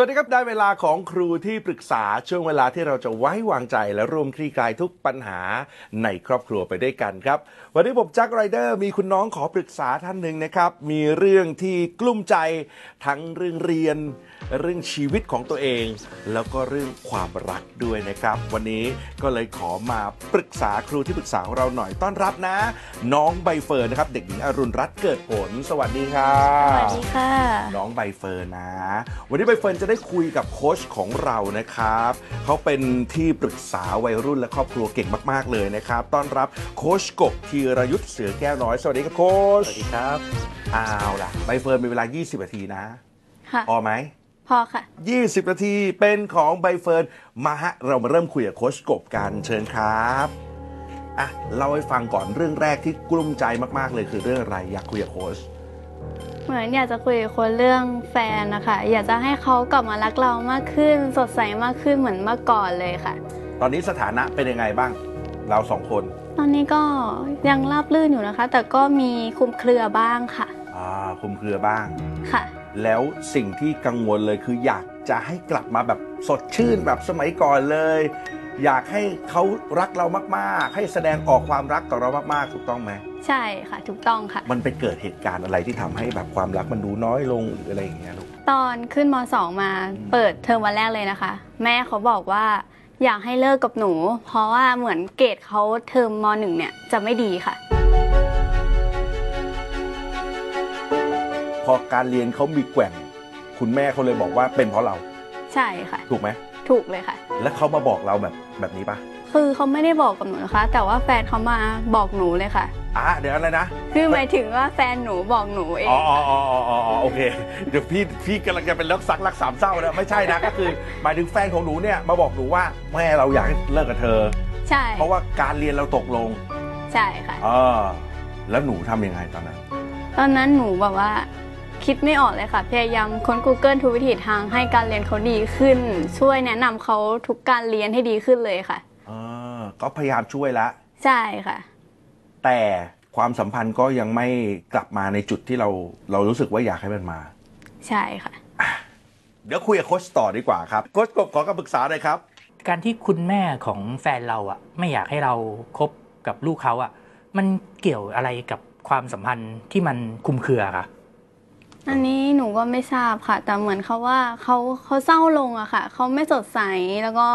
[0.00, 5.40] วัสดีครับ ได้เวลาของครูที่ปรึกษาช่วงเวลาที่เราจะไว้วางใจและร่วมคลี่คลายทุกปัญหา
[6.02, 7.38] ในครอบครัวไปด้วยกันครับ
[7.80, 12.36] วันนี้ผมแจ็คไรเดอร์มีคุณน้องขอปรึกษาท่านหนึ่งนะครับ มีเรื่องที่กลุ้มใจ
[13.06, 13.98] ทั้งเรื่องเรียน
[14.60, 15.84] เรื่องชีวิตของตัวเอง
[16.32, 18.84] แล้วก็เรื่องความรักด้วยนะครับ วันนี้
[19.22, 20.00] ก็เลยขอมา
[20.34, 22.56] ปรึกษาครูที่ปรึกษาของเราหน่อยต้อนรับนะ
[23.14, 26.34] น้องใบเฟิร์นนะครับ เด็กหญิงอรุณรัตน์เกิดผล สวัสดีครั
[26.68, 27.32] สวัสดีค่ะ
[27.76, 28.70] น้องใบเฟิร์นนะ
[29.30, 32.12] วันนี้ใบเฟิร์นจะได้คุยกับโค้ชของเรานะครับ
[32.44, 32.80] เขาเป็น
[33.14, 40.18] ที่ปรึกษาวัยรุ่นและครอบครัวเก่งมาก ๆเลยนะครับ ต้อนรับโค้ชกบธีรยุทธ์เสือแก้วน้อย สวัสดีครับโค้ชสวัสดีครับ
[40.76, 42.82] อ้าวล่ะใบเฟิร์นมีเวลา 20 นาทีนะ
[43.52, 43.90] ค่ะพอไหม
[44.48, 44.82] พอค่ะ
[45.16, 47.04] 20 นาทีเป็นของใบเฟิร์น
[47.44, 50.28] มาฮะเรามาเริ่มคุยกับโค้ชกบกันเชิญครับ
[51.18, 53.44] อะเล่าให้ฟังก่อนเรื่องแรกที่กลุ้มใจ
[53.78, 55.38] มากๆเลยคือเรื่องอะไรอยากคุยกับโค้ช
[56.44, 63.14] เหมือนอยากจะคุยกับคนเรื่องแฟนนะคะ อยากจะให้เขากลับมารักเรามากขึ้น สดใสมากขึ้นเหมือนเมื่อก่อนเลยค่ะ
[63.60, 64.90] ตอนนี้สถานะเป็นยังไงบ้าง
[65.48, 66.04] เราสองคน
[66.40, 66.82] ตอนนี้ก็
[67.48, 71.84] ยังราบลื่นอยู่นะคะ แต่ก็มีคลุมเครือบ้างค่ะ อ่าคลุมเครือบ้าง
[72.32, 72.42] ค่ะ
[72.82, 73.00] แล้ว
[73.34, 78.00] สิ่งที่กังวลเลยคืออยากจะให้กลับมาแบบสดชื่นแบบสมัยก่อนเลย
[78.64, 79.42] อยากให้เขา
[79.78, 82.92] รักเรามาก ๆ ให้แสดงออกความรักต่อเรามาก ๆ ถูกต้องไหม
[83.26, 89.70] ใช่ค่ะ ถูกต้องค่ะ มันไปเกิดเหตุการณ์อะไรที่ทำให้แบบความรักมันดูน้อยลงหรืออะไรอย่างเงี้ยลูก ตอนขึ้นม .2 มา
[90.12, 91.32] เปิดเทอมวันแรกเลยนะคะ
[91.64, 92.44] แม่เขาบอกว่า
[93.04, 93.92] อยากให้เลิกกับหนู
[94.26, 97.54] เพราะว่าเหมือนเกรดเขาเทอมม .1 เนี่ยจะไม่ดีค่ะ
[101.64, 102.92] พอการเรียนเขามีแกว่ง
[103.58, 104.94] คุณแม่เขาเลยบอกว่าเป็นเพราะเรา
[105.54, 106.28] ใช่ค่ะ ถูกไหม
[106.68, 108.96] ถูกเลยค่ะ แล้วเขามาบอกเราแบบแบบนี้ปะ
[109.32, 111.58] คือเขาไม่ได้บอกกับหนูนะคะ แต่ว่าแฟนเขามา
[111.94, 112.66] บอกหนูเลยค่ะ
[112.96, 117.20] อะเดี๋ยวอะไรนะ คือหมายถึงว่าแฟนหนูบอกหนูเองอ๋ออ๋ออ๋ออ๋ออ๋ออ๋อโอเค
[117.68, 120.70] เดี๋ยวพี่พี่กำลังจะเป็นเลิกซักรักสามเศร้านะไม่ใช่นะก็คือ
[121.02, 124.20] หมายถึงแฟนของหนูเนี่ยมาบอกหนูว่าแม่เราอยากให้เลิกกับเธอ
[124.70, 126.28] ใช่เพราะว่าการเรียนเราตกลง
[126.92, 127.80] ใช่ค่ะ เออ
[128.50, 129.58] แล้วหนูทำยังไงตอนนั้น
[130.16, 131.10] ตอนนั้นหนูแบบว่า
[131.84, 135.78] คิดไม่ออกเลยค่ะ พยายามค้น Google ทุกวิถีทางให้การเรียนเขาดีขึ้น
[136.18, 136.96] ช่วยแนะนำเขา
[137.26, 138.87] ทุกการเรียนให้ดีขึ้นเลยค่ะเออ
[139.82, 140.66] ก็พยายามช่วยละ
[141.04, 141.58] ใช่ค่ะ
[142.44, 142.58] แต่
[143.16, 144.26] ความสัมพันธ์ก็ยังไม่
[144.74, 145.68] กลับมาในจุดที่เรา
[146.12, 147.18] เรารู้สึกว่าอยากให้มันมา
[147.88, 148.34] ใช่ค่ะ
[149.46, 152.18] เดี๋ยวคุยกับโค้ชต่อดีกว่าครับโค้ชกบขอคำปรึกษาหน่อยครับ
[152.68, 155.34] การที่คุณแม่ของแฟนเราอะ ไม่อยากให้เรา
[155.78, 155.90] คบ
[156.26, 156.90] กับลูกเขาอะ
[157.36, 157.46] มัน
[157.82, 159.96] เกี่ยวอะไรกับความสัมพันธ์ที่มัน
[160.26, 160.84] คลุมเครือคะ
[161.88, 166.60] อันนี้หนูก็ไม่ทราบค่ะ แต่เหมือนเขาว่าเขาเขาเศร้าลงอะค่ะเขาไม่สดใส
[167.02, 167.28] แล้วก็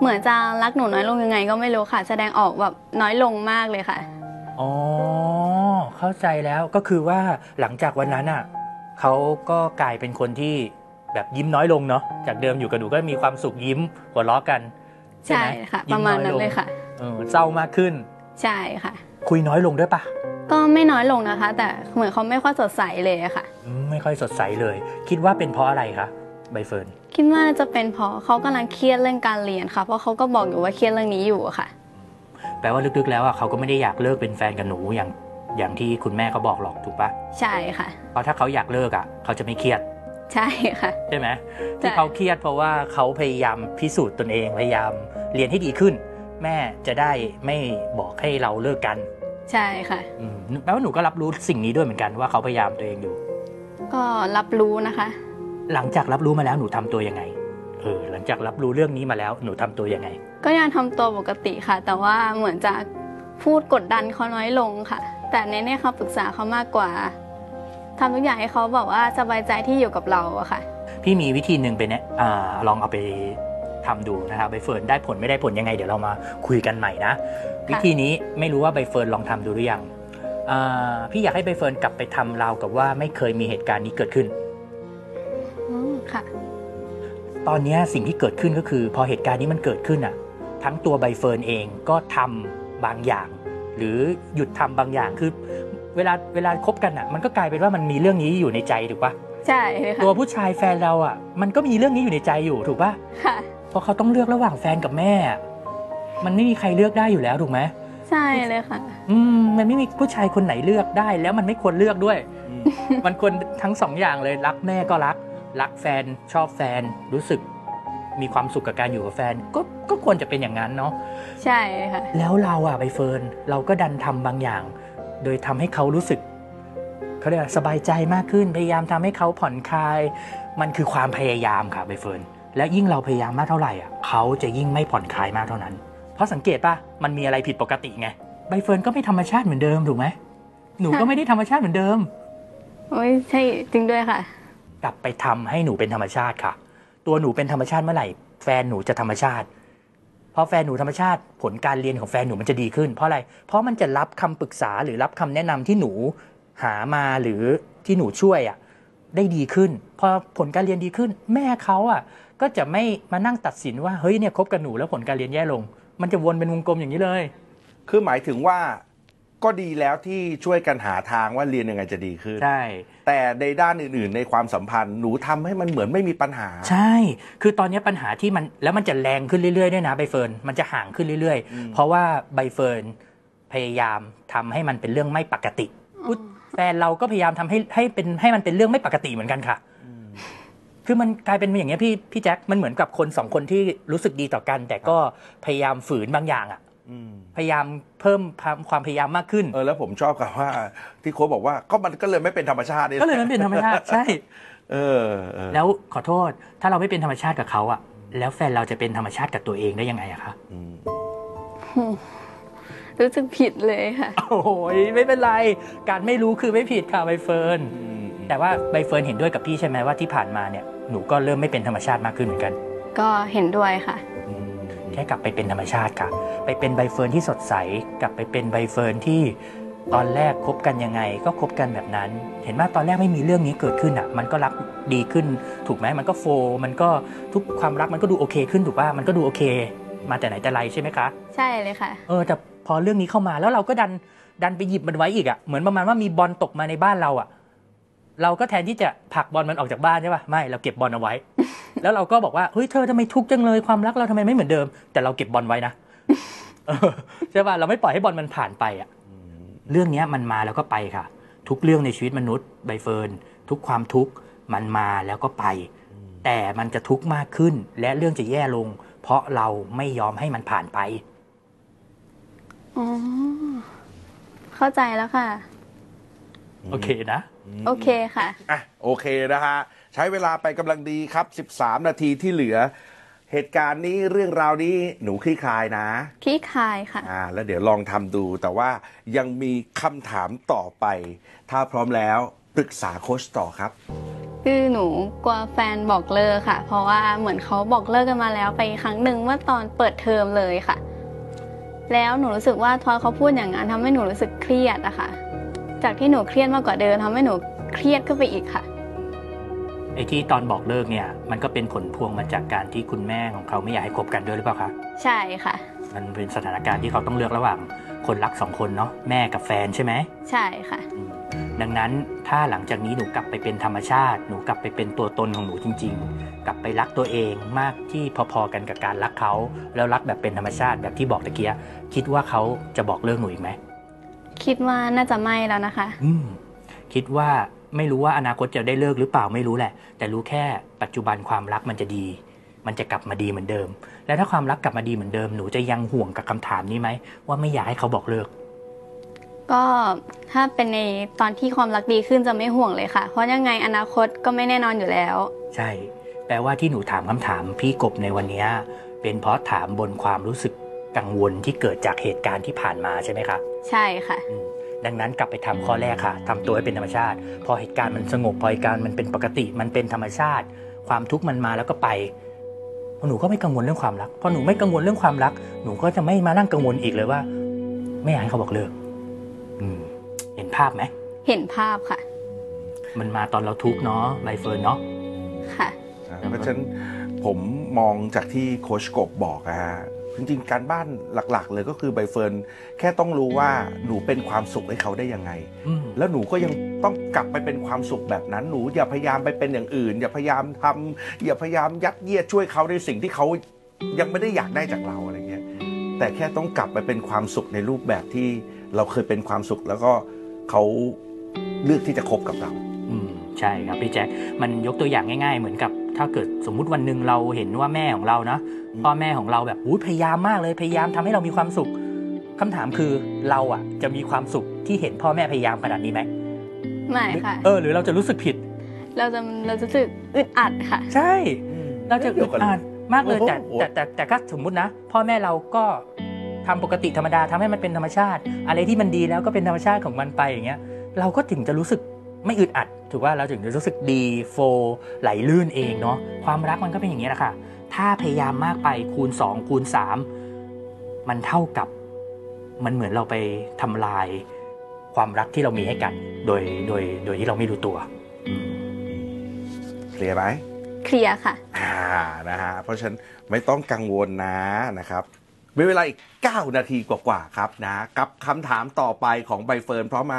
[0.00, 3.98] เหมือนจะรักหนูน้อยลงยังไง ก็ไม่รู้ค่ะ แสดงออกแบบน้อยลงมากเลยค่ะ
[4.60, 4.70] อ๋อ
[5.98, 7.18] เข้าใจแล้วก็คือว่า
[7.60, 8.42] หลังจากวันนั้นอะ
[9.00, 9.12] เขา
[9.50, 10.54] ก็กลายเป็นคนที่
[11.14, 13.80] แบบยิ้มน้อยลงเนาะจากเดิมอยู่กับหนูก็มีความสุขยิ้ม
[14.12, 14.60] หัวเราะกัน
[15.24, 16.66] ใช่ไหมค่ะปยิ้ระมาณอยนั้นเลยค่ะ
[16.98, 17.92] เออเศร้ามากขึ้น
[18.42, 18.92] ใช่ค่ะ
[19.28, 20.02] คุยน้อยลงด้วยปะ
[20.52, 24.76] ก็ไม่น้อยลงนะคะ แต่เหมือนเขาไม่ค่อยสดใสเลยอะค่ะอืมไม่ค่อยสดใสเลย
[25.08, 26.08] คิดว่าเป็นเพราะอะไรคะ
[26.52, 31.66] ใบเฟิร์นคิดว่าน่าจะเป็นเพราะเขากำลังเครียดเรื่องการเรียนค่ะ เพราะเขาก็บอกอยู่ว่าเครียดเรื่องนี้อยู่อะค่ะ
[32.60, 35.10] แปลว่าลึกๆแล้วอะเขาก็ไม่ได้อยากเลิกเป็นแฟนกับหนูอย่าง
[35.58, 37.08] อย่างที่คุณแม่เขาบอกหรอกถูกปะ
[37.40, 39.80] ใช่ค่ะ เพราะถ้าเขาอยากเลิกอะ เขาจะไม่เครียด
[40.34, 40.46] ใช่
[40.80, 41.28] ค่ะ ใช่ไหม
[41.78, 44.92] ใช่ที่เขาเครียดเพราะว่าเขาพยายามพิสูจน์ตนเองพยายาม
[45.34, 45.94] เรียนให้ดีขึ้น
[46.42, 46.56] แม่
[46.86, 47.12] จะได้
[47.46, 47.56] ไม่
[47.98, 48.96] บอกให้เราเลิกกัน
[49.52, 53.14] ใช่ค่ะอืมแปลว่าหนูก็รับรู้สิ่งนี้ด้วยเหมือนกันว่าเขาพยายามตัวเองอยู่
[53.94, 54.02] ก็
[54.36, 55.08] รับรู้นะคะ
[55.72, 57.22] หลังจากรับรู้มาแล้วหนูทำตัวยังไง
[57.80, 60.08] เออหลังจากรับรู้เรื่องนี้มาแล้วหนูทำตัวยังไง
[60.44, 62.72] ก็ยังทำตัวปกติค่ะ แต่ว่าเหมือนจะ
[63.44, 65.00] พูดกดดันเขาน้อยลงค่ะ
[65.30, 66.90] แต่เน้นให้เขาปรึกษาเขามากกว่า
[67.98, 70.60] ทำทุกอย่างให้เขาบอกว่าสบายใจที่อยู่กับเราอะค่ะ
[71.02, 72.98] พี่มีวิธีหนึ่งไปเนี่ยอ่าลองเอาไป
[73.86, 76.12] ทำดูนะครับใบเฟิร์นได้ผลไม่ได้ผลยังไง เดี๋ยวเรามา
[76.46, 77.12] คุยกันใหม่นะ
[77.70, 79.82] วิธีนี้ไม่รู้ว่าใบเฟิร์นลองทำดูหรือยัง
[80.50, 84.43] อ่าพี่อยากให้ใบเฟิร์นกลับไปทำราวกับว่าไม่เคยมีเหตุการณ์นี้เกิดขึ้นอืม
[86.12, 86.22] ค่ะ
[87.48, 90.14] ตอนเนี้ยสิ่งที่เกิดขึ้นก็คือ พอเหตุการณ์นี้มันเกิดขึ้นอะ
[90.64, 93.28] ทั้งตัวใบเฟิร์นเองก็ทำบางอย่าง
[93.76, 93.98] หรือ
[94.36, 95.30] หยุดทำบางอย่างคือ
[95.96, 99.12] เวลาเวลาคบกันอะ มันก็กลายเป็นว่ามันมีเรื่องนี้อยู่ในใจถูกปะ
[99.48, 102.92] ใช่เลยค่ะตัวผู้ชายแฟนเราอะ มันก็มีเรื่องนี้อยู่ในใจอยู่ถูกปะ
[103.24, 103.36] ค่ะ
[103.70, 105.38] เพราะเขาต้องเลือกระหว่างแฟนกับแม่อะ
[106.24, 107.60] มันไม่มีใครเลือกได้อยู่แล้วถูกไหม
[108.10, 108.78] ใช่เลยค่ะ
[109.10, 112.18] อืมมันไม่มีผู้ชายคนไหนเลือกได้ แล้วมันไม่ควรเลือกด้วย
[112.48, 112.62] อืม
[113.06, 115.16] มันควรทั้งสองอย่างเลยรักแม่ก็รัก
[115.60, 117.40] รักแฟนชอบแฟนรู้สึก
[118.20, 119.60] มีความสุขกับการอยู่กับแฟน ก็
[119.90, 120.92] ก็ควรจะเป็นอย่างนั้นเนาะ
[121.44, 124.62] ใช่เลยค่ะแล้วเราอะใบเฟิร์นเราก็ดันทำบางอย่าง
[125.24, 126.20] โดยทำให้เขารู้สึก
[127.20, 130.00] เขาเรียกว่าสบายใจมากขึ้นพยายามทำให้เขาผ่อนคลาย
[130.60, 132.20] มันคือความพยายามค่ะใบเฟิร์น
[132.56, 135.74] และยิ่งเราพยายามมากเท่าไหร่อะเขาจะยิ่งไม่ผ่อนคลายมากเท่านั้น
[136.14, 138.08] เพราะสังเกตป่ะมันมีอะไรผิดปกติไง
[138.48, 140.06] ใบเฟิร์นก็ไม่ธรรมชาติเหมือนเดิมถูกไหม
[140.80, 141.98] หนูก็ไม่ได้ธรรมชาติเหมือนเดิม
[142.90, 143.40] โอ้ยใช่
[143.72, 144.18] จริงด้วยค่ะ
[144.84, 146.52] กลับไปทำให้หนูเป็นธรรมชาติค่ะ
[147.06, 148.06] ตัวหนูเป็นธรรมชาติเมื่อไหร่
[148.44, 149.46] แฟนหนูจะธรรมชาติ
[150.34, 155.92] พราะแฟนหนูธรรมชาติผลการเรียนของแฟนหนูมันจะดีขึ้น เพราะอะไร เพราะมันจะรับคำปรึกษาหรือรับคำแนะนำที่หนู
[156.62, 157.42] หามาหรือ
[157.86, 158.56] ที่หนูช่วยอะ
[159.16, 159.70] ได้ดีขึ้น
[160.00, 160.08] พอ
[160.38, 162.00] ผลการเรียนดีขึ้น แม่เขาอะ
[162.40, 162.82] ก็จะไม่
[163.12, 165.62] มานั่งตัดสินว่าเฮ้ยเนี่ยคบกับหนูแล้วผลการเรียนแย่ลง
[166.00, 167.22] มันจะวนเป็นวงกลมอย่างนี้เลย
[167.88, 168.58] คือหมายถึงว่า
[169.44, 172.60] ก็ดีแล้วที่ช่วยกันหาทางว่าเรียนยังไงจะดีขึ้น ใช่
[173.06, 176.92] แต่ในด้านอื่นๆ ในความสัมพันธ์หนูทำให้มันเหมือนไม่มีปัญหา ใช่
[177.42, 182.02] คือตอนนี้ปัญหาที่มันแล้วมันจะแรงขึ้นเรื่อยๆด้วยนะใบเฟิร์นมันจะห่างขึ้นเรื่อยอืมๆเพราะว่า
[182.34, 182.82] ใบเฟิร์น
[183.52, 184.00] พยายาม
[184.32, 185.66] ทำให้มันเป็นเรื่องไม่ปกติ
[186.06, 186.18] อุ๊ย
[186.54, 189.56] แฟนเราก็พยายามทำให้ให้เป็นให้มันเป็นเรื่องไม่ปกติเหมือนกันค่ะ
[190.86, 193.60] คือมันกลายเป็นอย่างเงี้ยพี่พี่แจ็ค มันเหมือนกับคนสองคนที่
[193.92, 194.96] รู้สึกดีต่อกัน แต่ก็
[195.44, 196.63] พยายามฝืนบางอย่างอะอืม
[197.36, 197.64] พยายาม
[198.00, 198.20] เพิ่ม
[198.70, 200.48] ความพยายามมากขึ้น เออแล้วผมชอบกับว่า
[201.02, 204.04] ที่โค้ชบอกว่าก็มันก็เลยไม่เป็นธรรมชาตินี่แหะก็เลยมันเป็นธรรมชาติใช่
[204.72, 205.02] เออ
[205.34, 207.80] เออ แล้วขอโทษ ถ้าเราไม่เป็นธรรมชาติกับเขาอะ
[208.18, 210.72] แล้วแฟนเราจะเป็นธรรมชาติกับตัวเองได้ยังไงอะคะอืม
[213.00, 214.42] รู้สึกผิดเลยค่ะ โอ้
[214.76, 215.32] ยไม่เป็นไร
[215.88, 222.52] การไม่รู้คือไม่ผิดค่ะใบเฟิร์นอืมแต่ว่าใบเฟิร์นเห็นด้วยกับพี่ใช่ไหมว่าที่ผ่านมาเนี่ยหนูก็เริ่มไม่เป็นธรรมชาติมากขึ้นเหมือนกัน
[222.98, 224.13] ก็เห็นด้วยค่ะอืม
[224.94, 226.08] แค่กลับไปเป็นธรรมชาติค่ะ
[226.44, 227.54] ไปเป็นใบเฟิร์นที่สดใส
[228.00, 229.22] กลับไปเป็นใบเฟิร์นที่
[229.94, 232.08] ตอนแรกคบกันยังไง ก็คบกันแบบนั้น
[232.44, 234.52] เห็นว่าตอนแรกไม่มีเรื่องนี้เกิดขึ้นอะ มันก็รัก
[234.92, 235.26] ดีขึ้น
[235.66, 236.88] ถูกไหมมันก็โฟล์มันก็
[237.32, 239.42] ทุกความรักมันก็ดูโอเคขึ้นถูกป่ะมันก็ดูโอเค
[240.10, 241.06] มาแต่ไหนแต่ไรใช่ไหมคะ
[241.36, 242.34] ใช่เลยค่ะ เออแต่
[242.66, 243.90] พอเรื่องนี้เข้ามาแล้วเราก็ดัน
[244.42, 247.28] ดันไปหยิบมันไว้อีกอะ่ะ เหมือนประมาณว่ามีบอลตกมาในบ้านเราอะ่ะ
[248.22, 251.12] เราก็แทนที่จะผลักบอลมันออกจากบ้านใช่ปะไม่เราเก็บบอลเอาไว้
[251.82, 255.72] แล้วเราก็บอกว่าเฮ้ยเธอทำไมทุกข์จังเลยความรักเราทำไมไม่เหมือนเดิม แต่เราเก็บบอลไว้นะ
[256.66, 256.90] เออ
[257.30, 258.88] ใช่ป่ะเราไม่ปล่อยให้บอลมันผ่านไปอะ่ะ
[259.70, 261.04] เรื่องเนี้ยมันมาแล้วก็ไปค่ะ
[261.48, 263.10] ทุกเรื่องในชีวิตมนุษย์ใบเฟิร์น
[263.50, 264.12] ทุกความทุกข์
[264.52, 265.44] มันมาแล้วก็ไป
[266.24, 268.68] แต่มันจะทุกข์มากขึ้น และเรื่องจะแย่ลง
[269.02, 270.78] เพราะเราไม่ยอมให้มันผ่านไป
[272.76, 272.86] อ๋อ
[274.56, 275.26] เข้าใจแล้วค่ะ
[276.70, 277.20] โอเคนะ
[277.66, 279.58] โอเคค่ะ อะโอเคนะฮะ
[279.94, 282.58] ใช้เวลาไปกำลังดีครับ 13 นาทีที่เหลือ
[283.32, 285.86] เหตุการณ์นี้เรื่องราวนี้หนูคลี่คลายนะ
[286.24, 288.70] คลี่คลายค่ะ อ่า แล้วเดี๋ยวลองทำดูแต่ว่า
[289.16, 290.86] ยังมีคำถามต่อไป
[291.50, 292.18] ถ้าพร้อมแล้ว
[292.56, 293.70] ปรึกษาโค้ชต่อครับ
[294.44, 294.86] คือหนู
[295.24, 300.76] กลัวแฟนบอกเลิกค่ะ เพราะว่าเหมือนเขาบอกเลิกกันมาแล้วไปครั้งหนึ่งเมื่อตอนเปิดเทอมเลยค่ะ
[301.92, 305.08] แล้วหนูรู้สึกว่าพอเขาพูดอย่างนั้นทำให้หนูรู้สึกเครียดอะค่ะ
[305.84, 307.34] จากที่หนูเครียดมากกว่าเดิมทำให้หนู
[307.74, 308.62] เครียดขึ้นไปอีกค่ะ
[309.94, 314.70] ไอ้ที่ตอนบอกเลิกเนี่ยมันก็เป็นผลพวงมาจากการที่คุณแม่ของเขาไม่อยากให้คบกันด้วยหรือเปล่าคะ
[315.02, 315.54] ใช่ค่ะ
[315.94, 317.58] มันเป็นสถานการณ์ที่เขาต้องเลือกระหว่าง
[318.06, 319.92] คนรักสองคนเนาะแม่กับแฟนใช่ไหม
[320.30, 321.10] ใช่ค่ะอืม
[321.60, 321.90] ดังนั้น
[322.28, 329.32] ถ้าหลังจากนี้หนูกลับไปเป็นธรรมชาติ หนูกลับไปเป็นตัวตนของหนูจริง ๆ กลับไปรักตัวเองมากที่พอๆกันกับการรักเขา
[329.74, 331.52] แล้วรักแบบเป็นธรรมชาติแบบที่บอกตะเกีย
[331.94, 332.42] คิดว่าเขา
[332.76, 333.50] จะบอกเลิกหนูอีกไหม
[334.44, 336.24] คิดว่าน่าจะไม่แล้วนะคะ อืม
[336.94, 337.28] คิดว่า
[337.76, 340.44] ไม่รู้ว่าอนาคตจะได้เลิกหรือเปล่าไม่รู้แหละ แต่รู้แค่
[340.82, 342.06] ปัจจุบันความรักมันจะดี
[342.66, 343.68] มันจะกลับมาดีเหมือนเดิม
[344.06, 346.88] และถ้าความรักกลับมาดีเหมือนเดิมหนูจะยังห่วงกับคำถามนี้ไหม
[347.26, 348.26] ว่าไม่อยากให้เขาบอกเลิก
[349.52, 349.62] ก็
[350.32, 350.78] ถ้าเป็นใน
[351.20, 355.16] ตอนที่ความรักดีขึ้นจะไม่ห่วงเลยค่ะ เพราะยังไงอนาคตก็ไม่แน่นอนอยู่แล้ว
[355.56, 355.70] ใช่
[356.26, 358.48] แปลว่าที่หนูถามคำถามพี่กบในวันเนี้ย
[359.02, 360.52] เป็นเพราะถามบนความรู้สึก
[360.96, 363.38] กังวลที่เกิดจากเหตุการณ์ที่ผ่านมาใช่ไหมคะ
[363.70, 364.44] ใช่ค่ะ อืม
[364.84, 367.16] ดังนั้นกลับไปทำข้อแรกค่ะทำตัวให้เป็นธรรมชาติ
[367.46, 370.46] พอเหตุการณ์มันสงบพอเหตุการณ์มันเป็นปกติมันเป็นธรรมชาติ
[370.88, 371.88] ความทุกข์มันมาแล้วก็ไป
[372.98, 375.32] พอหนูก็ไม่กังวลเรื่องความรักพอหนูไม่กังวลเรื่องความรัก
[375.64, 377.20] หนูก็จะไม่มานั่งกังวลอีกเลยว่า
[378.02, 378.70] ไม่อยากให้เขาบอกเลิก
[379.60, 379.78] อืม
[380.36, 380.82] เห็นภาพไหม
[381.28, 381.98] เห็นภาพค่ะ
[382.98, 384.78] มันมาตอนเราทุกข์เนาะใบเฟิร์นเนาะ
[385.56, 385.68] ค่ะ
[386.08, 386.60] อ่าเพราะฉะนั้น
[387.24, 387.38] ผม
[387.78, 389.74] มองจากที่โค้ชกบบอกนะฮะ
[390.16, 390.86] จริงๆ การบ้าน
[391.32, 392.32] หลักๆ เลยก็คือใบเฟิร์น
[392.78, 393.50] แค่ต้องรู้ว่า
[393.86, 395.32] หนูเป็นความสุขให้เขาได้ยังไง
[395.66, 396.52] อืมแล้วหนูก็ยัง
[396.84, 403.26] ต้องกลับไปเป็นความสุขแบบนั้นหนูอย่าพยายามไปเป็นอย่างอื่น อย่าพยายามทำอย่าพยายามยัดเยียดช่วยเขาในสิ่งที่เขา
[404.00, 405.44] ยังไม่ได้อยากได้จากเราอะไรเงี้ย
[405.98, 408.28] แต่แค่ต้องกลับไปเป็นความสุขในรูปแบบที่
[408.76, 409.92] เราเคยเป็นความสุขแล้วก็
[410.50, 410.62] เขา
[411.64, 412.50] เลือกที่จะคบกับเรา
[412.90, 414.08] อืมใช่ครับพี่แจ็ค
[414.42, 418.38] มันยกตัวอย่างง่าย ๆ เหมือนกับ ถ้าเกิดสมมุติวันหนึ่งเราเห็นว่าแม่ของเรานะ
[418.74, 421.70] อืมพ่อแม่ของเราแบบอุ๊ยพยายามมากเลยพยายามทำให้เรามีความสุข
[422.40, 422.90] คำถามคือ
[423.30, 426.00] เราอะ จะมีความสุขที่เห็นพ่อแม่พยายามขนาดนี้ไหม
[426.90, 428.36] ไม่ค่ะเออหรือเราจะรู้สึกผิด
[428.98, 429.86] เราจะเราจะรู้สึก
[430.16, 431.12] อึดอัดค่ะ ใช่
[431.88, 432.58] เราจะเดีอึยวดกันอัด
[432.94, 435.64] มากเลยโอ้โหแต่แต่แต่แต่ก็สมมุตินะ พ่อแม่เราก็
[436.46, 440.58] ทำปกติธรรมดาทำให้มันเป็นธรรมชาติ อะไรที่มันดีแล้วก็เป็นธรรมชาติของมันไปอย่างเงี้ย
[440.98, 441.80] เราก็ถึงจะรู้สึก
[442.26, 447.32] ไม่อึดอัด ถูกว่าเราถึงจะรู้สึกดีโฟล์ไหลลื่นเองเนาะความรักมันก็เป็นอย่างนี้ยแหละค่ะ
[447.74, 449.62] ถ้าพยายามมากไปคูณ 2 คูณ
[450.36, 451.68] 3 มันเท่ากับ
[452.64, 453.14] มันเหมือนเราไป
[453.60, 454.06] ทำลาย
[454.94, 455.92] ความรักที่เรามีให้กัน
[456.26, 457.76] โดยโดยโดยที่เราไม่รู้ตัว
[458.28, 458.46] อืม
[459.92, 460.24] เคลียร์ไหม
[460.84, 461.74] เคลียร์ค่ะอ่า
[462.30, 462.96] นะฮะเพราะฉะนั้น
[463.30, 464.38] ไม่ต้องกังวลนะ
[464.78, 465.02] นะครับ
[465.56, 470.18] มีเวลาอีก 9 นาทีกว่าๆครับนะกับคำถามต่อไปของใบเฟิร์นพร้อมไหม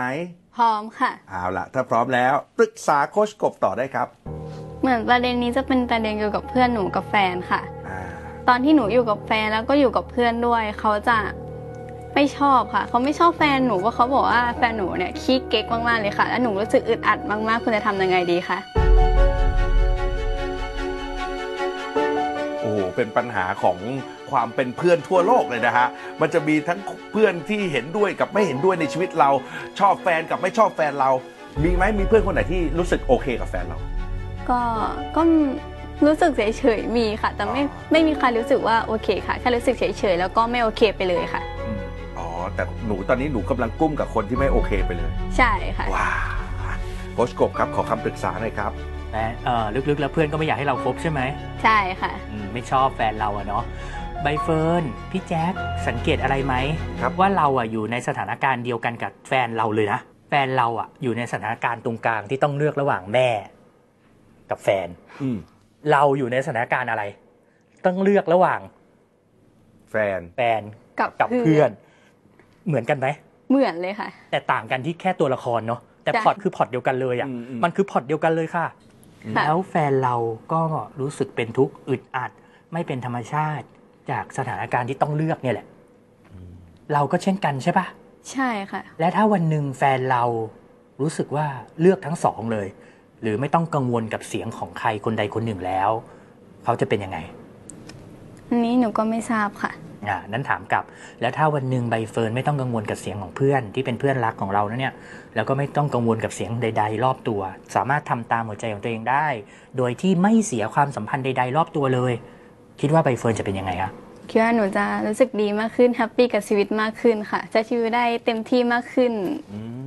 [0.58, 4.08] พร้อมค่ะ เอาละถ้าพร้อมแล้วปรึกษาโคชกบต่อได้ครับ
[4.82, 8.02] เหมือนประเด็นนี้จะเป็นประเด็นเกี่ยวกับเพื่อนหนูกับแฟนค่ะ อ่า
[8.48, 11.18] ตอนที่หนูอยู่กับแฟนแล้วก็อยู่กับเพื่อนด้วย เขาจะ
[12.14, 18.58] ไม่ชอบค่ะ เขาไม่ชอบแฟนหนูเพราะเขาบอกว่าแฟนหนูเนี่ยขี้เก๊กมากๆเลยค่ะ แล้วหนูรู้สึกอึดอัดมากๆ คุณจะทำยังไงดีคะ
[22.62, 23.78] โอ้โหเป็นปัญหาของ
[24.32, 25.88] ความเป็นเพื่อนทั่วโลกเลยนะฮะ
[26.22, 26.80] มันจะมีทั้ง
[27.12, 29.30] เพื่อนที่เห็นด้วยกับไม่เห็นด้วยในชีวิตเรา
[29.80, 31.12] ชอบแฟนกับไม่ชอบแฟนเรา
[31.64, 33.78] มีไหมมีเพื่อนคนไหนที่รู้สึกโอเคกับแฟนเรา
[34.50, 34.60] ก็
[35.16, 35.22] ก็
[36.06, 41.42] รู้สึกเฉยๆมีค่ะ แต่ไม่ไม่มีใครรู้สึกว่าโอเคค่ะแค่รู้สึกเฉยๆแล้วก็ไม่โอเคไปเลยค่ะ
[42.18, 46.10] อ๋อ แต่หนูตอนนี้หนูกำลังกุ้มกับคนที่ไม่โอเคไปเลย ใช่ค่ะว้า
[46.76, 46.80] ว
[47.14, 48.72] โคชกบครับขอคำปรึกษาหน่อยครับ
[49.14, 51.22] และเอ่อลึกๆ แล้วเพื่อนก็ไม่อยากให้เราคบใช่ไหม
[51.64, 53.64] ใช่ค่ะ อืมไม่ชอบแฟนเราอะเนาะ
[54.28, 55.54] ใบเฟิร์นพี่แจ๊ค
[55.88, 56.56] สังเกตอะไรไหม
[57.02, 63.30] ครับ ว่าเราอะอยู่ในสถานการณ์เดียวกันกับแฟนเราเลยนะ แฟนเราอะอยู่ในสถานการณ์ตรงกลางที่ต้องเลือกระหว่างแม่
[64.50, 64.88] กับแฟน
[65.22, 65.38] อืม
[65.92, 67.04] เราอยู่ในสถานการณ์อะไร
[67.86, 68.60] ต้องเลือกระหว่าง
[69.92, 70.62] แฟน แฟน
[71.00, 71.70] กับกับเพื่อน
[72.68, 73.08] เหมือนกันไหม
[73.50, 78.66] เหมือนเลยค่ะ แต่ต่างกันที่แค่ตัวละครเนาะแต่ใช่พล็อตคือพล็อตเดียวกันเลยอะอืมอืม มันคือพล็อตเดียวกันเลยค่ะ
[79.36, 80.16] ค่ะ แล้วแฟนเรา
[80.54, 80.62] ก็
[81.00, 82.32] รู้สึกเป็นทุกข์อึดอัด
[82.74, 83.66] ไม่เป็นธรรมชาติ
[84.12, 85.68] จากสถานการณ์ที่ต้องเลือกเนี่ยแหละ
[86.94, 87.86] เราก็เช่นกันใช่ปะ
[88.32, 90.24] ใช่ค่ะ และถ้าวันหนึ่งแฟนเรา
[91.02, 91.46] รู้สึกว่า
[91.80, 92.68] เลือกทั้งสองเลย
[93.22, 95.90] หรือไม่ต้องกังวลกับเสียงของใครคนใดคนหนึ่งแล้ว
[96.64, 97.18] เขาจะเป็นยังไง
[98.50, 99.72] อันนี้หนูก็ไม่ทราบค่ะ
[100.10, 100.84] อ่านั้นถามกลับ
[101.22, 104.94] แล้วถ้าวันหนึ่งใบเฟิร์นไม่ต้องกังวลกับเสียงของเพื่อนที่เป็นเพื่อนรักของเรานะเนี่ย
[105.36, 107.42] แล้วก็ไม่ต้องกังวลกับเสียงใด ๆ รอบตัว
[107.76, 109.28] สามารถทำตามหัวใจของตัวเองได้
[109.78, 112.14] โดยที่ไม่เสียความสัมพันธ์ใด ๆ รอบตัวเลย
[112.82, 113.92] คิดว่าใบเฟิร์นจะเป็นยังไงคะ
[114.30, 119.14] คิดว่าหนูจะรู้สึกดีมากขึ้น happy กับชีวิตมากขึ้นค่ะใช้ชีวิตได้เต็มที่มากขึ้น
[119.54, 119.86] อืม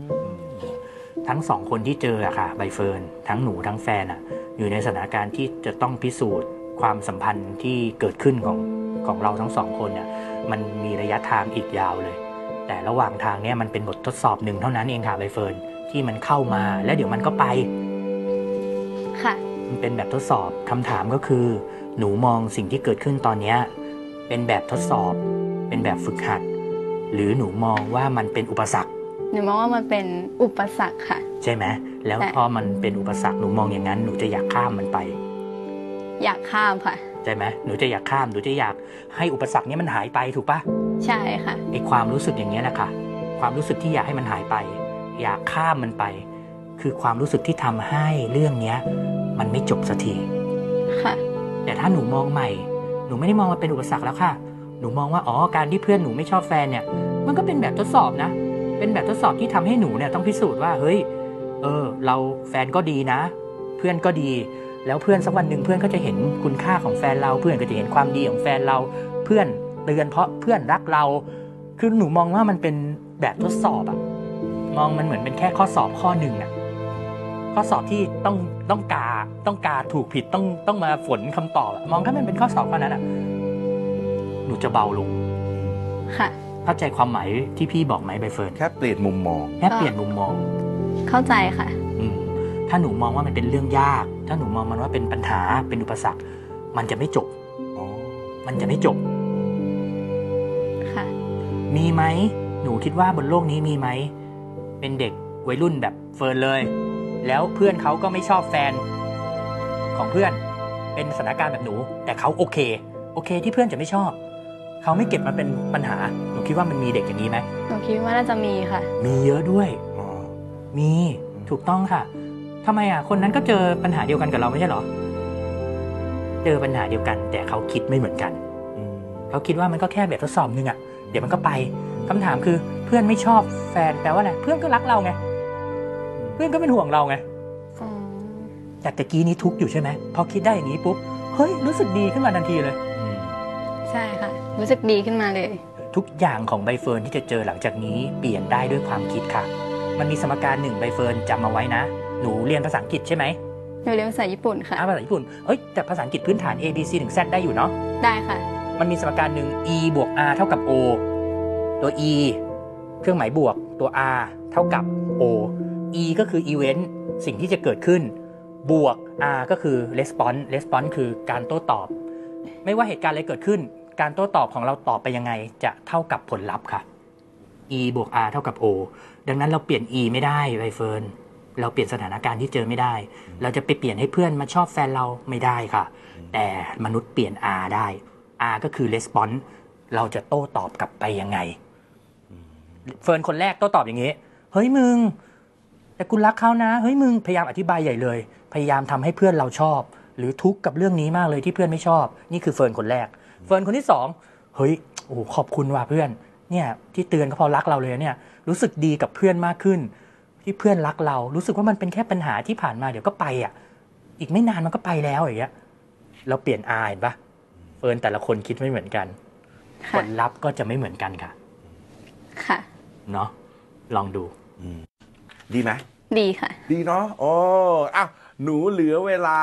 [1.29, 4.21] ทั้งสองคนที่เจออะค่ะใบเฟิร์นทั้งหนูทั้งแฟนอะ
[4.59, 6.49] อยู่ในสถานการณ์ที่จะต้องพิสูจน์
[6.81, 8.59] ความสัมพันธ์ที่เกิดขึ้นของ
[9.07, 10.09] ของเราทั้งสองคนเนี่ย
[10.51, 12.17] มันมีระยะทางอีกยาวเลย
[12.67, 15.55] แต่ระหว่างทางเนี่ยมันเป็นบททดสอบหนึ่งเท่านั้นเองค่ะใบเฟิร์น
[15.91, 17.45] ที่มันเข้ามาแล้วเดี๋ยวมันก็ไป
[19.23, 19.35] ค่ะ
[19.69, 21.47] มันเป็นแบบทดสอบคำถามก็คือ
[21.99, 23.59] หนูมองสิ่งที่เกิดขึ้นตอนเนี้ย
[24.29, 25.15] เป็นแบบทดสอบ
[25.69, 26.41] เป็นแบบฝึกหัด
[27.13, 28.91] หรือหนูมองว่ามันเป็นอุปสรรค
[29.33, 30.07] หนูมองว่ามันเป็น
[30.43, 31.65] อุปสรรคค่ะ ใช่ไหม
[32.07, 34.99] แล้วใช่พอมันเป็นอุปสรรคหนูมองอย่างนั้นหนูจะอยากข้ามมันไป
[36.25, 38.75] อยากข้ามค่ะใช่ไหมหนูจะอยากข้ามหนูจะอยาก
[39.17, 40.59] ให้อุปสรรคเนี้ยมันหายไปถูกปะ
[41.07, 42.89] ใช่ค่ะไอความรู้สึกอย่างเงี้ยแหละค่ะ
[43.41, 44.57] ความรู้สึกที่อยากให้มันหายไป
[45.23, 46.05] อยากข้ามมันไป
[46.81, 48.79] คือความรู้สึกที่ทำให้เรื่องเนี้ย
[49.39, 50.15] มันไม่จบสักที
[51.03, 51.15] ค่ะ
[51.69, 52.49] แต่ถ้าหนูมองใหม่
[53.07, 54.33] หนูไม่ได้มองมันเป็นอุปสรรคแล้วค่ะ
[54.81, 56.85] หนูมองว่าอ๋อการที่เพื่อนหนูไม่ชอบแฟนเนี่ย
[57.27, 58.31] มันก็เป็นแบบทดสอบนะ
[58.79, 60.99] เป็นแบบทดสอบที่ทำให้หนูเนี่ยต้องพิสูจน์ว่าเฮ้ย
[61.63, 62.17] เออ เรา
[62.49, 63.21] แฟนก็ดีนะ
[63.79, 64.31] เพื่อนก็ดี
[64.87, 68.79] แล้วเพื่อนสักวันหนึ่งเพื่อนก็จะเห็นคุณค่าของแฟนเรา เพื่อนก็จะเห็นความดีของแฟนเรา
[69.25, 69.47] เพื่อน
[69.85, 71.05] เตือนเพราะเพื่อนรักเรา
[71.79, 72.75] คือหนูมองว่ามันเป็น
[73.21, 73.99] แบบทดสอบอะ
[74.77, 76.51] มองมันเหมือนเป็นแค่ข้อสอบข้อหนึ่งอะ
[77.61, 78.37] ข้อสอบที่ต้อง
[78.71, 79.09] ต้องกา
[79.47, 83.03] ต้องกาถูกผิดต้องต้องมาฝนคำตอบอะมองถ้ามันเป็นข้อสอบข้อนั้นอะ
[84.47, 85.09] หนูจะเบาลง
[86.19, 86.29] ค่ะ
[86.65, 90.33] เข้าใจความหมายที่พี่บอกไหมใบเฟิร์นแค่เปลี่ยนมุมมองแค่เปลี่ยนมุมมอง
[91.09, 92.15] เข้าใจค่ะอืม
[92.69, 96.21] ถ้าหนูมองว่ามันเป็นเรื่องยาก ถ้าหนูมองมันว่าเป็นปัญหาเป็นอุปสรรค
[96.77, 97.27] มันจะไม่จบ
[97.77, 97.87] อ๋อ
[98.47, 98.97] มันจะไม่จบ
[100.93, 101.05] ค่ะ
[101.77, 102.03] มีไหม
[102.63, 103.89] หนูคิดว่าบนโลกนี้มีไหม
[104.81, 105.13] เป็นเด็ก
[105.49, 106.63] วัยรุ่นแบบเฟิร์นเลย
[107.27, 108.73] แล้วเพื่อนเขาก็ไม่ชอบแฟน
[109.97, 110.33] ของเพื่อน
[110.95, 112.59] เป็นสถานการณ์แบบหนู แต่เขาโอเค
[113.15, 114.11] โอเคที่เพื่อนจะไม่ชอบ
[114.83, 115.97] เขาไม่เก็บมาเป็นปัญหา
[116.33, 120.07] หนูคิดว่ามันมีเด็กอย่างนี้ไหมหนูคิดว่าน่าจะมีค่ะ มีเยอะด้วยอ๋อ
[120.79, 120.91] มี
[121.51, 122.03] ถูกต้องค่ะ
[122.67, 124.83] ทำไมอะคนนั้นก็เจอปัญหาเดียวกันกับเราไม่ใช่เหรอ
[126.45, 128.33] เจอปัญหาเดียวกัน แต่เขาคิดไม่เหมือนกัน
[128.77, 128.93] อืม
[129.31, 130.77] เขาคิดว่ามันก็แค่แบบทดสอบหนึงอะ
[131.11, 131.51] เดี๋ยวมันก็ไป
[132.09, 132.57] คำถามคือ
[132.87, 135.11] เพื่อนไม่ชอบแฟนแปลว่าอะไรเพื่อนก็รักเราไง
[136.39, 137.15] เพื่อนก็เป็นห่วงเราไง
[137.81, 137.89] อ๋อ
[138.83, 140.97] แต่ตะกี้นี้ทุกข์อยู่ใช่ไหมพอคิดได้อย่างนี้ปุ๊บ
[141.35, 142.77] เฮ้ยรู้สึกดีขึ้นมาทันทีเลย
[143.91, 145.51] ใช่ค่ะ รู้สึกดีขึ้นมาเลย
[145.97, 149.43] ทุกอย่างของใบเฟิร์นที่จะเจอหลังจากนี้เปลี่ยนได้ด้วยความคิดค่ะ
[149.99, 151.83] มันมีสมการหนึ่งใบเฟิร์นจำมาไว้นะ
[152.21, 153.25] หนูเรียนภาษาอังกฤษใช่ไหม
[153.85, 157.71] หนูเรียนภาษาญี่ปุ่นค่ะอ่าภาษาญี่ปุ่นเอ้ยแต่ภาษาอังกฤษพื้นฐาน A B C ถึง Z ได้อยู่เนาะ
[158.05, 158.37] ได้ค่ะ
[158.79, 160.73] มันมีสมการหนึ่ง e บวก r เท่ากับ o
[161.81, 162.13] ตัว e
[163.01, 164.21] เครื่องหมายบวกตัว r
[164.53, 164.85] เท่ากับ
[165.21, 165.25] o
[166.03, 166.83] e ก็คือ event
[167.27, 168.03] สิ่งที่จะเกิดขึ้น
[168.71, 168.97] บวก
[169.39, 171.89] r ก็คือ response response คือการโต้ตอบ
[172.65, 173.61] ไม่ว่าเหตุการณ์อะไรเกิดขึ้น
[174.01, 175.33] การโต้ตอบของเราตอบไปยังไง
[175.65, 176.81] จะเท่ากับผลลัพธ์ค่ะ
[177.79, 178.65] e บวก r เท่ากับ o
[179.29, 181.03] ดังนั้นเราเปลี่ยน e ไม่ได้ใบเฟิร์น
[181.61, 182.95] เราเปลี่ยนสถานการณ์ที่เจอไม่ได้
[183.43, 185.85] เราจะไปเปลี่ยนให้เพื่อนมาชอบแฟนเราไม่ได้ค่ะ
[186.33, 186.47] แต่
[186.85, 187.87] มนุษย์เปลี่ยน R ได้
[188.53, 189.37] R ก็คือ response
[189.95, 191.39] เราจะโต้ตอบกลับไปยังไง
[193.03, 194.13] เฟิร์นคนแรกโต้ตอบอย่างนี้
[194.53, 194.97] เฮ้ยมึง
[195.99, 198.19] แต่กูรักเขานะเฮ้ยมึงพยายามอธิบายใหญ่เลย
[198.53, 199.81] พยายามทำให้เพื่อนเราชอบ
[200.19, 203.07] หรือทุกข์กับเรื่องนี้มากเลยที่เพื่อนไม่ชอบ นี่คือเฟิร์นคนแรก
[203.47, 204.07] เฟิร์นคนที่สอง
[204.57, 204.73] เฮ้ย
[205.07, 206.09] โอ้โหขอบคุณว่ะเพื่อน
[206.51, 208.15] เนี่ยที่เตือนก็เพราะรักเราเลยเนี่ย
[208.49, 209.81] รู้สึกดีกับเพื่อนมากขึ้น
[210.43, 213.53] ที่เพื่อนรักเรารู้สึกว่ามันเป็นแค่ปัญหาที่ผ่านมาเดี๋ยวก็ไปอะ
[214.21, 215.53] อีกไม่นานมันก็ไปแล้วอย่างเงี้ย
[216.29, 217.13] เราเปลี่ยนอาเห็นปะ
[217.79, 219.07] เฟิร์นแต่ละคนคิดไม่เหมือนกัน
[219.91, 221.31] ผค่ะลลัพธ์ก็จะไม่เหมือนกันค่ะ
[222.45, 222.59] ค่ะ
[223.13, 223.29] เนาะ
[223.97, 224.25] ลองดู
[225.55, 225.71] ดีไหม
[226.19, 227.33] ดีค่ะ ดีเนาะโอ้
[227.97, 228.09] อ้าว
[228.43, 229.41] หนูเหลือเวลา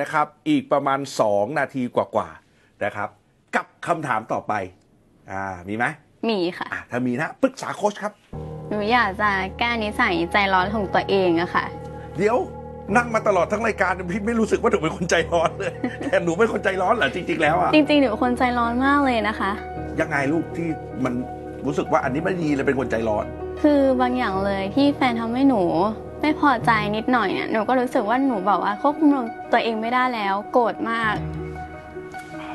[0.00, 3.08] นะครับ อีกประมาณ 2 นาทีกว่าๆนะครับ
[3.56, 4.52] กับคำถามต่อไป
[5.30, 5.84] อ่ามีไหม
[6.28, 8.12] มีค่ะ อะถ้ามีนะปรึกษาโค้ชครับ
[8.68, 11.64] หนูอยากจะแก้นิสัยใจร้อนของตัวเองอะค่ะ
[12.18, 12.36] เดี๋ยว
[12.96, 19.50] นั่งมาตลอดทั้งรายการพี่ไม่รู้สึกว่าหนูเป็นคนใจร้อนเลย แต่หนูเป็นคนใจร้อนเหรอจริง ๆ แล้วอะจริงๆหนูเป็นคนใจร้อนมากเลยนะคะ
[20.00, 20.68] ยังไงลูกที่
[21.04, 21.14] มัน
[21.66, 23.26] รู้สึกว่าอันนี้ไม่ดีเลยเป็นคนใจร้อน
[23.62, 25.62] คือบางอย่างเลยที่แฟนทำให้หนู
[26.20, 29.10] ไม่พอใจนิดหน่อยเนี่ยหนูก็รู้สึกว่าหนูแบบว่าควบคุม
[29.52, 31.14] ตัวเองไม่ได้แล้ว โกรธมาก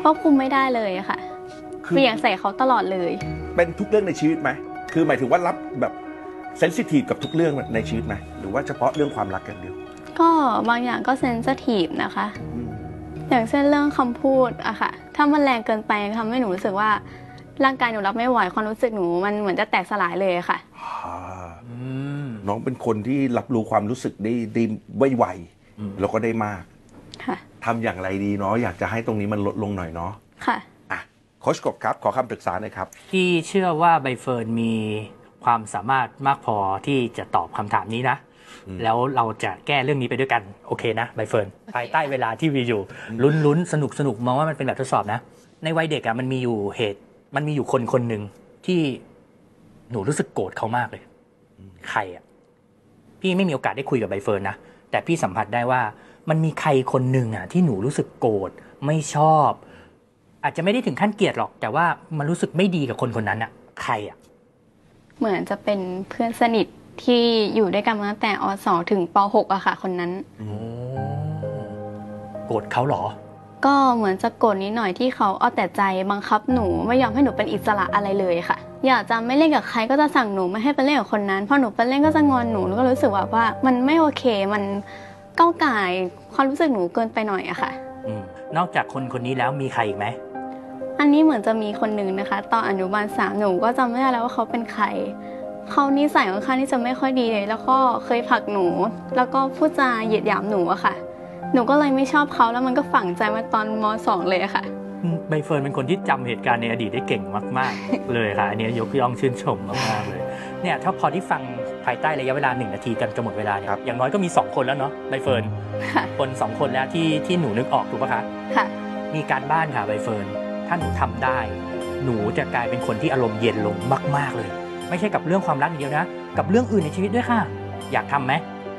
[0.02, 1.20] ควบคุมไม่ได้เลยอะค่ะ
[1.86, 3.12] คือเปลี่ยนใส่เขาตลอดเลย
[3.56, 4.50] เป็นทุกเรื่องในชีวิตไหม
[4.94, 5.94] คือหมายถึงว่ารับแบบ
[6.60, 9.76] เซนซิทีฟกับทุกเรื่องในชีวิตไหมหรือว่าเฉพาะเรื่องความรักอย่างเดียว
[10.20, 10.30] ก็
[10.70, 12.70] บางอย่างก็เซน i ทีฟนะคะอืม
[13.30, 16.90] อย่างเช่นเรื่องคำพูดอะค่ะ ถ้ามันแรงเกินไปทำให้หนูรู้สึกว่า
[17.66, 20.58] ร่างกายหนูรับไม่ไหวความรู้สึกหนูมันเหมือนจะแตกสลายเลยอะค่ะ
[21.04, 21.18] อ่า
[21.68, 21.76] อื
[22.24, 24.64] มน้องเป็นคนที่รับรู้ความรู้สึกได้ได้
[25.18, 25.26] ไว
[25.80, 26.62] อืมๆแล้วก็ได้มาก
[27.26, 30.12] ค่ะ ทำอย่างไรดีเนาะอยากจะให้ตรงนี้มันลดลงหน่อยเนาะ
[30.46, 30.58] ค่ะ
[30.92, 31.00] อะ
[31.42, 34.74] โค้ชกบครับ ขอคำปรึกษาหน่อยครับ พี่เชื่อว่าใบเฟิร์นมี
[35.46, 38.18] ความสามารถมากพอที่จะตอบคำถามนี้นะ
[38.68, 42.82] อืม แล้วเราจะแก้เรื่องนี้ไปด้วยกัน โอเคนะใบเฟิร์นภายใต้เวลาที่มีอยู่
[43.24, 45.20] ลุ้นลุ้นสนุกสนุกมองว่ามันเป็นแบบทดสอบนะ
[45.64, 47.02] ในวัยเด็กอะมันมีอยู่เหตุ
[47.36, 48.24] มันมีอยู่คนคนหนึ่ง
[48.66, 48.80] ที่
[49.92, 51.04] หนูรู้สึกโกรธเขามากเลย
[51.90, 52.24] ใครอะ
[53.22, 54.56] พี่ไม่มีโอกาสได้คุยกับใบเฟิร์นนะ
[54.92, 55.82] แต่พี่สัมผัสได้ว่า
[56.30, 58.52] มันมีใครคนหนึ่งอะที่หนูรู้สึกโกรธ
[58.86, 59.50] ไม่ชอบ
[60.44, 61.86] อาจจะไม่ได้ถึงขั้นเกลียดหรอก แต่ว่า
[62.18, 63.52] มันรู้สึกไม่ดีกับคนคนนั้นอะ
[63.84, 64.18] ใครอะ
[65.18, 66.68] เหมือนจะเป็นเพื่อนสนิท
[67.04, 67.24] ที่
[67.56, 70.12] อยู่ด้วยกันมาตั้งแต่อ .2 ถึงป .6 อะค่ะ คนนั้น
[72.46, 73.04] โกรธเขาเหรอ
[73.68, 84.64] ก็เหมือนจะโกรธนิดหน่อยที่เขาเอาแต่ใจบังคับหนูไม่ยอมให้หนูเป็นอิสระอะไรเลยค่ะ อยากจะไม่เล่นกับใครก็จะสั่งหนูไม่ให้ไปเล่นกับคนนั้นพอหนูไปเล่นก็จะงอนหนูหนูก็รู้สึกว่าว่ามันไม่โอเคมัน
[85.40, 85.92] ก้าวไก่าย
[86.34, 87.72] ความรู้สึกหนูเกินไปหน่อยอะค่ะ
[88.06, 88.22] อืม
[88.58, 90.06] นอกจากคนคนนี้แล้วมีใครอีกไหม
[91.00, 94.86] อันนี้เหมือนจะมีคนหนึ่งนะคะ ตอนอนุบาลสามหนูก็จำไม่ได้แล้วว่าเขาเป็นใคร
[95.72, 98.66] เขานิสัยค่อนข้างที่จะไม่ค่อยดีเลยแล้วก็เคยผลักหนู
[99.18, 100.94] แล้วก็พูดจาเหยียดหยามหนูอะค่ะ
[101.54, 104.64] หนูก็เลยไม่ชอบเขาแล้วมันก็ฝังใจมาตอนมสองเลยอะค่ะ
[105.04, 107.24] อืมใบเฟิร์นเป็นคนที่จำเหตุการณ์ในอดีตได้เก่ง
[107.58, 110.22] มาก ๆ เลยค่ะ อันนี้ยกย่องชื่นชมมากๆเลย
[110.62, 111.42] เนี่ยถ้าพอที่ฟัง
[111.86, 115.44] ภายใต้ระยะเวลาหนึ่งนาทีกันจะหมดเวลาเนี่ยครับอย่างน้อยก็มี 2 คนแล้วเนาะใบเฟิร์น
[115.94, 118.22] ค่ะคนสองคนแล้วที่ที่หนูนึกออกถูกปะคะ
[118.56, 118.66] ค่ะ
[119.16, 120.26] มีการบ้านค่ะใบเฟิร์น
[120.68, 121.40] ถ้าหนูทำได้
[122.04, 123.76] หนูจะกลายเป็นคนที่อารมณ์เย็นลง
[124.18, 124.50] มาก ๆเลย
[124.90, 126.06] ไม่ใช่กับเรื่องความรักอย่างเดียวนะ
[126.38, 127.40] กับเรื่องอื่นในชีวิตด้วยค่ะ
[127.94, 128.34] อยากทำไหม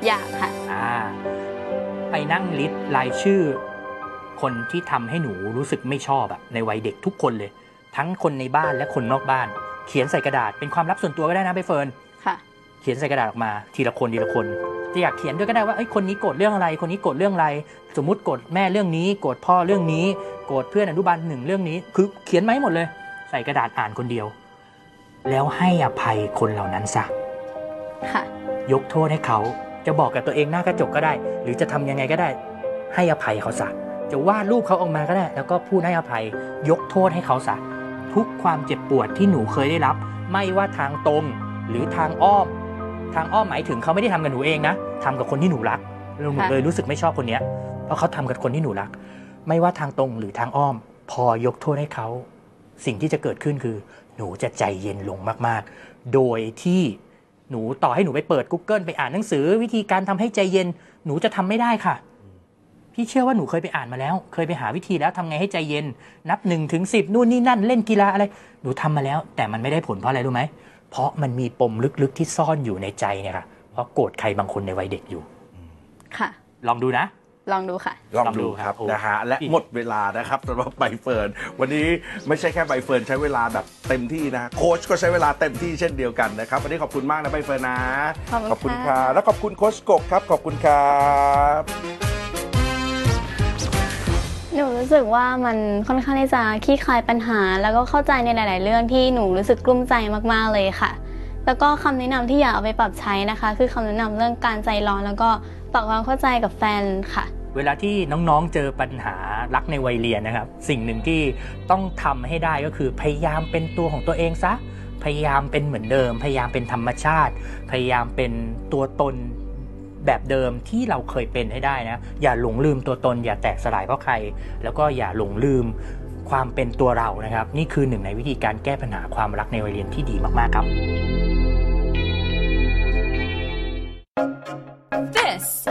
[0.07, 0.89] อยากค่ะอ่า
[2.11, 3.43] ไปนั่งลิสต์รายชื่อ
[4.41, 7.51] คนที่ทำให้หนูรู้สึกไม่ชอบอะในวัยเด็กทุกคนเลย
[7.97, 9.49] ทั้งคนในบ้านและคนนอกบ้าน
[9.89, 11.87] เขียนใส่กระดาษเป็นความลับส่วนตัวก็ได้นะใบเฟิร์น
[12.25, 12.35] ค่ะ
[12.81, 14.47] เขียนใส่กระดาษออกมาทีละคนทีละคน
[14.93, 17.49] จะอยากเขียนด้วยก็ได้ว่าเอ้ยคนนี้โกรธเรื่องอะไร คนนี้โกรธเรื่องอะไร
[17.97, 20.05] สมมุติโกรธแม่เรื่องนี้โกรธพ่อเรื่องนี้
[20.47, 22.87] โกรธเพื่อนอนุบาลหนึ่งเรื่องนี้ คือเขียนมาให้หมดเลย
[23.31, 24.27] ใส่กระดาษอ่านคนเดียว
[25.31, 27.05] แล้วให้อภัยคนเหล่านั้นซะ
[28.13, 28.23] ค่ะ
[28.73, 29.39] ยกโทษให้เขา
[29.87, 31.13] จะบอกกับตัวเองหน้ากระจกก็ได้
[31.43, 32.29] หรือจะทำยังไงก็ได้
[32.95, 33.69] ให้อภัยเขาซะ
[34.11, 36.25] จะวาดรูปเขาออกมาก็ได้ แล้วก็พูดให้อภัย
[36.71, 37.57] ยกโทษให้เขาซะ
[38.15, 39.97] ทุกความเจ็บปวดที่หนูเคยได้รับ
[40.33, 41.25] ไม่ว่าทางตรง
[41.69, 42.47] หรือทางอ้อม
[43.15, 45.81] ทางอ้อมหมายถึงเขาไม่ได้ทำกับหนูเองนะทำกับคนที่หนูรัก
[46.15, 47.43] แล้วหนูค่ะเลยรู้สึกไม่ชอบคนเนี้ย
[47.85, 48.91] เพราะเขาทำกับคนที่หนูรัก
[49.49, 50.77] ไม่ว่าทางตรงหรือทางอ้อม
[51.11, 52.09] พอยกโทษให้เขา
[52.85, 53.77] สิ่งที่จะเกิดขึ้นคือ
[54.17, 56.83] หนูจะใจเย็นลงมาก ๆ โดยที่
[57.51, 60.69] หนูต่อให้หนูไปเปิด Google ไปอ่านหนังสือ วิธีการทำให้ใจเย็น
[61.07, 61.95] หนูจะทำไม่ได้ค่ะ
[62.95, 65.87] พี่เชื่อว่าหนูเคยไปอ่านมาแล้ว เคยไปหาวิธีแล้วทำไงให้ใจเย็น
[66.31, 68.25] นับหนึ่งถึงสิบนู่นนี่นั่นเล่นกีฬาอะไร
[68.63, 70.43] หนูทำมาแล้ว แต่มันไม่ได้ผลเพราะอะไรรู้ไหม
[70.91, 75.23] เพราะมันมีปมลึกๆที่ซ่อนอยู่ในใจเนี่ยค่ะ เพราะโกรธใครบางคนในวัยเด็กอยู่
[76.19, 76.29] ค่ะ
[76.69, 77.05] ลองดูนะ
[77.53, 81.29] ลองดูค่ะ ลองลองดูดูคครัรับบโอ้นะฮะและอีกหมดเวลานะครับสำหรับใบเฟิร์น
[81.61, 81.87] วันนี้
[82.29, 87.79] ไม่ใช่แค่ใบเฟิร์นใช้เวลาแบบเต็มที่นะโค้ชก็ใช้เวลาเต็มที่เช่นเดียวกันนะครับวันนี้ขอบคุณมากนะใบเฟิร์นนะ
[88.51, 90.93] ขอบคุณค่ะค่ะแล้วขอบคุณโค้ชกบครับขอบคุณครั
[91.61, 91.63] บ
[94.55, 95.57] หนูรู้สึกว่ามัน
[95.89, 99.95] ค่อนข้างที่จะคลี่คลายปัญหา แล้วก็เข้าใจในหลาย ๆ เรื่องที่หนูรู้สึกกลุ้มใจ
[100.33, 100.91] มากๆเลยค่ะ
[101.47, 105.31] แล้วก็คำแนะนำที่อยากเอาไปปรับใช้นะคะ คือคำแนะนำเรื่องการใจร้อนแล้วก็
[105.73, 106.83] ปรับความเข้าใจกับแฟน
[107.15, 107.25] ค่ะ
[107.57, 109.17] เวลาที่น้องๆเจอปัญหา
[109.55, 111.21] รักในวัยเรียนนะครับ สิ่งหนึ่งที่
[111.71, 114.53] ต้องทำให้ได้ก็คือพยายามเป็นตัวของตัวเองซะ
[115.05, 117.33] พยายามเป็นเหมือนเดิม พยายามเป็นธรรมชาติ
[117.71, 118.33] พยายามเป็น
[118.73, 119.15] ตัวตน
[120.07, 124.15] แบบเดิมที่เราเคยเป็นให้ได้นะ อย่าหลงลืมตัวตน อย่าแตกสลายเพราะใคร
[124.63, 125.65] แล้วก็อย่าหลงลืม
[126.31, 130.67] ความเป็นตัวเรานะครับ นี่คือหนึ่งในวิธีการแก้ปัญหาความรักในวัยเรียนที่ดีมากๆครับ